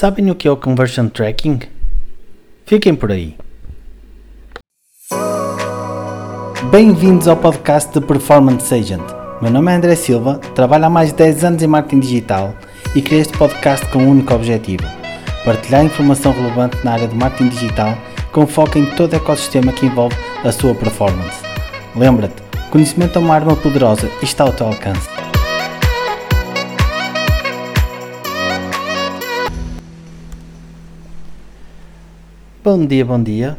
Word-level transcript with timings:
Sabem 0.00 0.30
o 0.30 0.34
que 0.36 0.46
é 0.46 0.50
o 0.52 0.56
Conversion 0.56 1.08
Tracking? 1.08 1.58
Fiquem 2.64 2.94
por 2.94 3.10
aí. 3.10 3.36
Bem-vindos 6.70 7.26
ao 7.26 7.36
podcast 7.36 7.92
de 7.92 8.06
Performance 8.06 8.72
Agent. 8.72 9.02
Meu 9.42 9.50
nome 9.50 9.72
é 9.72 9.74
André 9.74 9.96
Silva, 9.96 10.38
trabalho 10.54 10.84
há 10.84 10.88
mais 10.88 11.08
de 11.08 11.16
10 11.16 11.42
anos 11.42 11.62
em 11.64 11.66
marketing 11.66 11.98
digital 11.98 12.54
e 12.94 13.02
criei 13.02 13.22
este 13.22 13.36
podcast 13.36 13.84
com 13.88 13.98
um 13.98 14.10
único 14.10 14.32
objetivo: 14.32 14.84
partilhar 15.44 15.84
informação 15.84 16.30
relevante 16.30 16.76
na 16.84 16.92
área 16.92 17.08
de 17.08 17.16
marketing 17.16 17.48
digital 17.48 17.98
com 18.30 18.46
foco 18.46 18.78
em 18.78 18.86
todo 18.94 19.14
o 19.14 19.16
ecossistema 19.16 19.72
que 19.72 19.86
envolve 19.86 20.14
a 20.44 20.52
sua 20.52 20.76
performance. 20.76 21.42
Lembra-te, 21.96 22.40
conhecimento 22.70 23.18
é 23.18 23.20
uma 23.20 23.34
arma 23.34 23.56
poderosa 23.56 24.08
e 24.22 24.24
está 24.24 24.44
ao 24.44 24.52
teu 24.52 24.68
alcance. 24.68 25.17
Bom 32.70 32.84
dia, 32.84 33.02
bom 33.02 33.22
dia. 33.22 33.56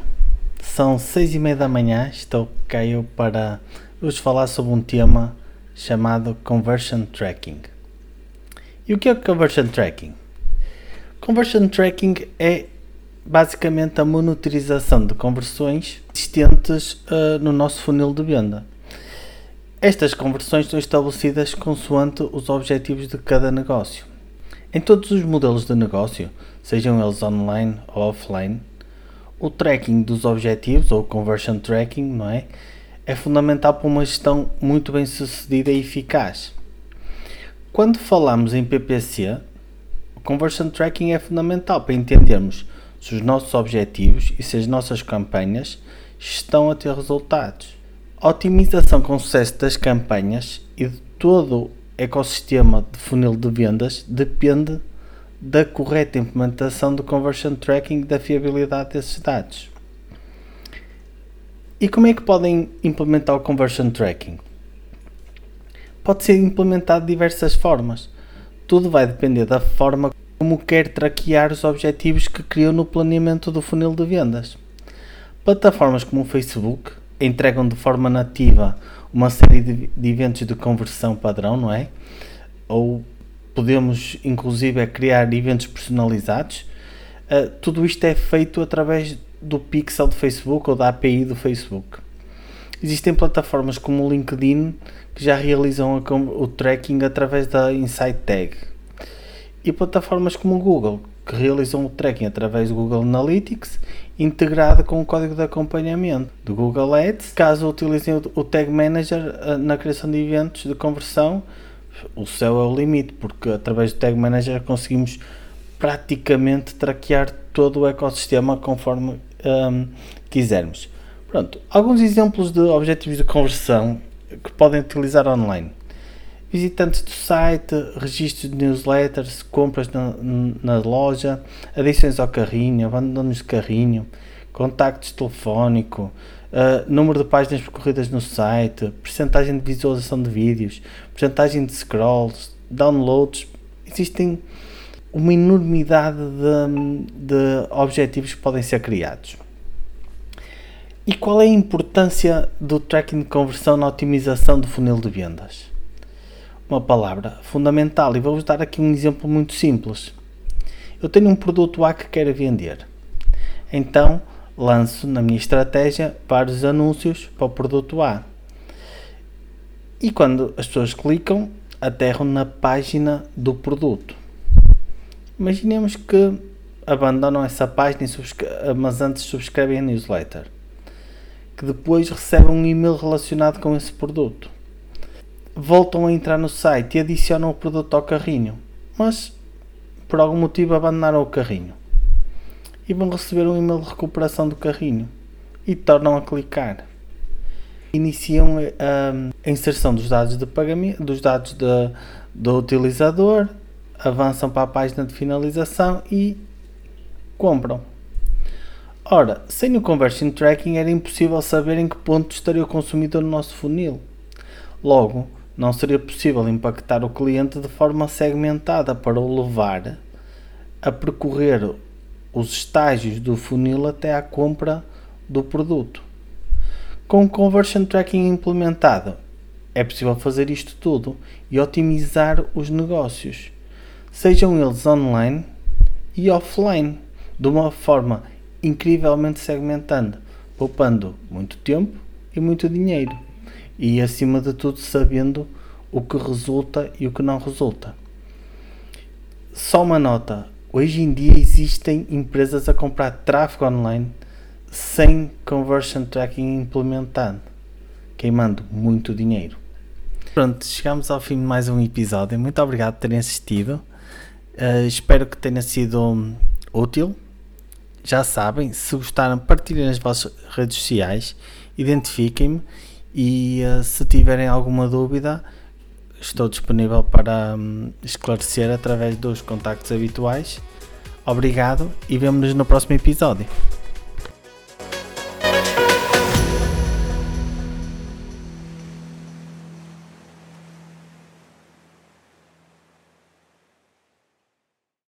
São 0.61 0.99
seis 0.99 1.33
e 1.33 1.39
meia 1.39 1.55
da 1.55 1.67
manhã. 1.67 2.11
Estou 2.13 2.47
eu 2.87 3.03
para 3.15 3.59
vos 3.99 4.19
falar 4.19 4.45
sobre 4.45 4.71
um 4.71 4.83
tema 4.83 5.35
chamado 5.73 6.37
Conversion 6.43 7.05
Tracking. 7.05 7.57
E 8.87 8.93
o 8.93 8.99
que 8.99 9.09
é 9.09 9.15
Conversion 9.15 9.65
Tracking? 9.65 10.13
Conversion 11.19 11.67
Tracking 11.69 12.17
é 12.37 12.67
basicamente 13.25 13.99
a 13.99 14.05
monitorização 14.05 15.03
de 15.03 15.15
conversões 15.15 16.03
existentes 16.13 16.93
uh, 17.09 17.39
no 17.41 17.51
nosso 17.51 17.81
funil 17.81 18.13
de 18.13 18.21
venda. 18.21 18.63
Estas 19.81 20.13
conversões 20.13 20.67
são 20.67 20.77
estabelecidas 20.77 21.55
consoante 21.55 22.21
os 22.31 22.47
objetivos 22.47 23.07
de 23.07 23.17
cada 23.17 23.51
negócio. 23.51 24.05
Em 24.71 24.79
todos 24.79 25.09
os 25.09 25.23
modelos 25.23 25.65
de 25.65 25.73
negócio, 25.73 26.29
sejam 26.61 27.03
eles 27.03 27.23
online 27.23 27.79
ou 27.88 28.03
offline, 28.03 28.61
o 29.39 29.49
tracking 29.49 30.01
dos 30.01 30.25
objetivos, 30.25 30.91
ou 30.91 31.03
conversion 31.03 31.57
tracking, 31.57 32.03
não 32.03 32.29
é? 32.29 32.45
É 33.05 33.15
fundamental 33.15 33.73
para 33.73 33.87
uma 33.87 34.05
gestão 34.05 34.51
muito 34.61 34.91
bem 34.91 35.05
sucedida 35.05 35.71
e 35.71 35.79
eficaz. 35.79 36.53
Quando 37.71 37.97
falamos 37.97 38.53
em 38.53 38.63
PPC, 38.63 39.37
o 40.15 40.19
conversion 40.19 40.69
tracking 40.69 41.13
é 41.13 41.19
fundamental 41.19 41.81
para 41.81 41.95
entendermos 41.95 42.65
se 42.99 43.15
os 43.15 43.21
nossos 43.21 43.53
objetivos 43.53 44.33
e 44.37 44.43
se 44.43 44.57
as 44.57 44.67
nossas 44.67 45.01
campanhas 45.01 45.79
estão 46.19 46.69
a 46.69 46.75
ter 46.75 46.93
resultados. 46.93 47.77
A 48.17 48.27
otimização 48.27 49.01
com 49.01 49.17
sucesso 49.17 49.57
das 49.57 49.77
campanhas 49.77 50.61
e 50.75 50.87
de 50.87 50.97
todo 51.17 51.55
o 51.55 51.71
ecossistema 51.97 52.85
de 52.91 52.99
funil 52.99 53.35
de 53.35 53.49
vendas 53.49 54.03
depende 54.07 54.81
da 55.41 55.63
correta 55.63 56.19
implementação 56.19 56.93
do 56.93 57.03
conversion 57.03 57.55
tracking 57.55 58.01
da 58.01 58.19
fiabilidade 58.19 58.93
desses 58.93 59.19
dados. 59.19 59.69
E 61.79 61.87
como 61.87 62.07
é 62.07 62.13
que 62.13 62.21
podem 62.21 62.69
implementar 62.83 63.35
o 63.35 63.39
conversion 63.39 63.89
tracking? 63.89 64.37
Pode 66.03 66.23
ser 66.23 66.35
implementado 66.35 67.05
de 67.05 67.13
diversas 67.13 67.55
formas. 67.55 68.09
Tudo 68.67 68.89
vai 68.89 69.07
depender 69.07 69.45
da 69.45 69.59
forma 69.59 70.11
como 70.37 70.57
quer 70.57 70.89
traquear 70.89 71.51
os 71.51 71.63
objetivos 71.63 72.27
que 72.27 72.43
criou 72.43 72.73
no 72.73 72.83
planeamento 72.83 73.51
do 73.51 73.61
funil 73.61 73.95
de 73.95 74.05
vendas. 74.05 74.57
Plataformas 75.45 76.03
como 76.03 76.21
o 76.21 76.25
Facebook 76.25 76.91
entregam 77.19 77.67
de 77.67 77.75
forma 77.75 78.09
nativa 78.09 78.77
uma 79.13 79.29
série 79.29 79.61
de, 79.61 80.09
eventos 80.09 80.45
de 80.45 80.55
conversão 80.55 81.15
padrão, 81.15 81.57
não 81.57 81.71
é? 81.71 81.89
Ou 82.67 83.03
podemos 83.53 84.17
inclusive 84.23 84.80
é 84.80 84.88
criar 84.88 85.31
eventos 85.33 85.67
personalizados. 85.67 86.66
Uh, 87.30 87.50
tudo 87.61 87.86
isto 87.86 88.03
é 88.06 88.16
feito 88.16 88.61
através 88.61 89.17
do 89.41 89.59
pixel 89.59 90.08
do 90.08 90.16
Facebook 90.16 90.69
ou 90.69 90.75
da 90.75 90.89
API 90.89 91.25
do 91.25 91.36
Facebook. 91.36 92.00
Existem 92.81 93.13
plataformas 93.13 93.78
como 93.78 94.06
o 94.06 94.09
LinkedIn 94.09 94.75
que 95.13 95.23
já 95.23 95.35
realizam 95.35 95.97
o 95.97 96.47
tracking 96.47 97.03
através 97.03 97.46
da 97.47 97.73
Insight 97.73 98.19
Tag 98.25 98.57
e 99.63 99.72
plataformas 99.72 100.35
como 100.35 100.56
o 100.56 100.59
Google 100.59 101.02
que 101.29 101.35
realizam 101.35 101.85
o 101.85 101.90
tracking 101.90 102.25
através 102.25 102.69
do 102.69 102.75
Google 102.75 103.03
Analytics 103.03 103.79
integrado 104.18 104.84
com 104.84 105.00
o 105.00 105.06
código 105.06 105.35
de 105.35 105.44
acompanhamento 105.44 106.31
do 106.44 106.56
Google 106.56 106.96
Ads. 106.96 107.34
Caso 107.34 107.69
utilizem 107.69 108.19
o 108.34 108.44
Tag 108.44 108.69
Manager 108.72 109.35
ah, 109.40 109.57
na 109.57 109.78
criação 109.78 110.09
de 110.09 110.18
eventos 110.18 110.63
de 110.63 110.73
conversão, 110.73 111.44
o 112.15 112.25
céu 112.25 112.59
é 112.59 112.65
o 112.65 112.75
limite, 112.75 113.13
porque 113.13 113.49
através 113.49 113.93
do 113.93 113.99
Tag 113.99 114.17
Manager 114.17 114.61
conseguimos 114.61 115.19
praticamente 115.77 116.75
traquear 116.75 117.31
todo 117.53 117.81
o 117.81 117.87
ecossistema 117.87 118.57
conforme 118.57 119.19
um, 119.45 119.87
quisermos. 120.29 120.89
Pronto, 121.29 121.59
alguns 121.69 122.01
exemplos 122.01 122.51
de 122.51 122.59
objetivos 122.59 123.17
de 123.17 123.23
conversão 123.23 124.01
que 124.43 124.51
podem 124.51 124.81
utilizar 124.81 125.27
online. 125.27 125.71
Visitantes 126.51 127.01
do 127.03 127.11
site, 127.11 127.75
registros 127.95 128.49
de 128.49 128.57
newsletters, 128.57 129.43
compras 129.43 129.87
na, 129.89 130.16
na 130.63 130.79
loja, 130.79 131.41
adições 131.75 132.19
ao 132.19 132.27
carrinho, 132.27 132.87
abandonos 132.87 133.37
de 133.37 133.43
carrinho, 133.43 134.07
contactos 134.59 135.14
telefónico, 135.14 136.12
uh, 136.52 136.92
número 136.92 137.20
de 137.20 137.30
páginas 137.30 137.62
percorridas 137.62 138.09
no 138.09 138.20
site, 138.20 138.92
percentagem 139.02 139.58
de 139.58 139.64
visualização 139.64 140.22
de 140.22 140.30
vídeos, 140.30 140.81
percentagem 141.14 141.66
de 141.66 141.72
scrolls, 141.72 142.52
downloads. 142.70 143.47
Existem 143.88 144.38
uma 145.14 145.34
enormidade 145.34 146.18
de, 146.18 147.25
de 147.25 147.68
objetivos 147.70 148.34
que 148.34 148.42
podem 148.42 148.62
ser 148.62 148.81
criados. 148.81 149.38
E 151.08 151.14
qual 151.14 151.41
é 151.41 151.46
a 151.46 151.47
importância 151.47 152.50
do 152.59 152.81
tracking 152.81 153.20
de 153.20 153.26
conversão 153.26 153.78
na 153.78 153.88
otimização 153.88 154.59
do 154.59 154.68
funil 154.68 155.00
de 155.00 155.09
vendas? 155.09 155.72
Uma 156.68 156.81
palavra 156.81 157.38
fundamental 157.44 158.14
e 158.18 158.20
vou-vos 158.20 158.44
dar 158.44 158.62
aqui 158.62 158.81
um 158.81 158.91
exemplo 158.91 159.30
muito 159.30 159.53
simples. 159.53 160.14
Eu 161.02 161.08
tenho 161.08 161.30
um 161.30 161.36
produto 161.36 161.86
A 161.86 161.94
que 161.94 162.09
quero 162.09 162.34
vender. 162.34 162.86
Então, 163.72 164.22
lanço 164.59 165.08
na 165.08 165.22
minha 165.22 165.38
estratégia 165.38 166.18
vários 166.28 166.66
anúncios 166.66 167.30
para 167.38 167.46
o 167.46 167.50
produto 167.50 168.02
A. 168.02 168.25
E 170.02 170.12
quando 170.12 170.53
as 170.58 170.68
pessoas 170.68 170.94
clicam, 170.94 171.50
aterram 171.80 172.25
na 172.25 172.46
página 172.46 173.24
do 173.38 173.53
produto. 173.53 174.14
Imaginemos 175.40 175.96
que 175.96 176.38
abandonam 176.86 177.44
essa 177.44 177.66
página, 177.66 178.06
mas 178.75 179.00
antes 179.00 179.24
subscrevem 179.24 179.80
a 179.80 179.81
newsletter. 179.81 180.47
Que 181.56 181.66
depois 181.66 182.09
recebem 182.09 182.52
um 182.53 182.66
e-mail 182.66 182.97
relacionado 182.97 183.62
com 183.62 183.76
esse 183.78 183.94
produto. 183.94 184.50
Voltam 185.56 186.06
a 186.06 186.12
entrar 186.12 186.38
no 186.38 186.50
site 186.50 186.96
e 186.96 187.00
adicionam 187.00 187.50
o 187.50 187.53
produto 187.53 187.96
ao 187.96 188.03
carrinho, 188.03 188.59
mas 188.97 189.34
por 190.08 190.20
algum 190.20 190.38
motivo 190.38 190.74
abandonaram 190.74 191.22
o 191.22 191.26
carrinho 191.26 191.78
e 192.89 192.94
vão 192.94 193.07
receber 193.07 193.47
um 193.47 193.55
e-mail 193.55 193.79
de 193.81 193.89
recuperação 193.89 194.50
do 194.50 194.55
carrinho 194.55 195.07
e 195.66 195.75
tornam 195.75 196.17
a 196.17 196.22
clicar. 196.22 196.88
Iniciam 197.94 198.57
a, 198.57 199.50
inserção 199.50 199.94
dos 199.94 200.09
dados 200.09 200.35
de 200.35 200.45
pagamento, 200.47 201.03
dos 201.03 201.22
dados 201.22 201.53
de, 201.53 201.91
do 202.33 202.57
utilizador, 202.57 203.47
avançam 203.99 204.49
para 204.49 204.63
a 204.63 204.67
página 204.67 205.05
de 205.05 205.13
finalização 205.13 206.01
e 206.11 206.35
compram. 207.38 207.81
Ora, 209.05 209.44
sem 209.47 209.75
o 209.78 209.81
conversion 209.81 210.31
tracking 210.31 210.78
era 210.78 210.89
impossível 210.89 211.41
saber 211.41 211.78
em 211.78 211.88
que 211.88 211.95
ponto 211.97 212.31
estaria 212.31 212.63
o 212.63 212.67
consumidor 212.67 213.22
no 213.22 213.29
nosso 213.29 213.55
funil. 213.55 213.99
Logo, 214.83 215.28
não 215.55 215.73
seria 215.73 215.99
possível 215.99 216.47
impactar 216.47 217.03
o 217.03 217.09
cliente 217.09 217.59
de 217.59 217.67
forma 217.67 218.07
segmentada 218.07 218.95
para 218.95 219.19
o 219.19 219.44
levar 219.44 219.99
a 220.81 220.91
percorrer 220.91 221.75
os 222.34 222.52
estágios 222.52 223.20
do 223.20 223.35
funil 223.35 223.87
até 223.87 224.14
à 224.14 224.22
compra 224.22 224.84
do 225.28 225.43
produto. 225.43 226.02
Com 227.08 227.26
o 227.26 227.29
Conversion 227.29 227.85
Tracking 227.85 228.28
implementado, 228.28 229.17
é 229.73 229.84
possível 229.84 230.16
fazer 230.16 230.49
isto 230.49 230.76
tudo 230.76 231.17
e 231.49 231.59
otimizar 231.59 232.43
os 232.53 232.70
negócios, 232.70 233.52
sejam 234.11 234.59
eles 234.59 234.85
online 234.85 235.46
e 236.16 236.29
offline, 236.29 236.99
de 237.40 237.47
uma 237.47 237.72
forma 237.72 238.23
incrivelmente 238.61 239.40
segmentando, 239.40 240.17
poupando 240.58 241.16
muito 241.31 241.58
tempo 241.58 241.97
e 242.35 242.40
muito 242.40 242.67
dinheiro 242.67 243.17
e, 243.78 244.02
acima 244.02 244.41
de 244.41 244.52
tudo, 244.53 244.78
sabendo 244.78 245.47
o 245.90 246.02
que 246.02 246.17
resulta 246.17 246.91
e 246.99 247.08
o 247.08 247.11
que 247.11 247.22
não 247.22 247.37
resulta. 247.37 247.96
Só 249.53 249.84
uma 249.84 249.97
nota: 249.97 250.47
Hoje 250.71 251.01
em 251.01 251.11
dia 251.11 251.33
existem 251.35 252.05
empresas 252.11 252.69
a 252.69 252.75
comprar 252.75 253.09
tráfego 253.09 253.66
online 253.66 254.13
sem 254.69 255.31
conversion 255.43 256.05
tracking 256.05 256.62
implementado, 256.62 257.41
queimando 258.15 258.63
muito 258.69 259.12
dinheiro. 259.15 259.57
Pronto, 260.31 260.63
chegamos 260.63 261.10
ao 261.10 261.19
fim 261.19 261.38
de 261.38 261.43
mais 261.43 261.67
um 261.69 261.81
episódio. 261.81 262.39
Muito 262.39 262.62
obrigado 262.62 262.93
por 262.93 263.00
terem 263.00 263.17
assistido. 263.17 263.81
Uh, 264.53 264.86
espero 264.86 265.25
que 265.25 265.38
tenha 265.38 265.63
sido 265.63 266.36
útil. 266.71 267.15
Já 268.03 268.24
sabem, 268.24 268.71
se 268.71 268.95
gostaram, 268.95 269.39
partilhem 269.39 269.88
nas 269.88 269.98
vossas 269.98 270.31
redes 270.51 270.77
sociais, 270.77 271.36
identifiquem-me 271.79 272.62
e 273.12 273.63
uh, 273.63 273.83
se 273.83 274.05
tiverem 274.05 274.48
alguma 274.48 274.88
dúvida, 274.88 275.43
estou 276.21 276.50
disponível 276.50 277.03
para 277.03 277.55
um, 277.57 277.91
esclarecer 278.03 278.71
através 278.71 279.15
dos 279.17 279.41
contactos 279.41 279.91
habituais. 279.91 280.62
Obrigado 281.25 281.91
e 282.07 282.17
vemo-nos 282.17 282.53
no 282.53 282.65
próximo 282.65 282.95
episódio. 282.95 283.45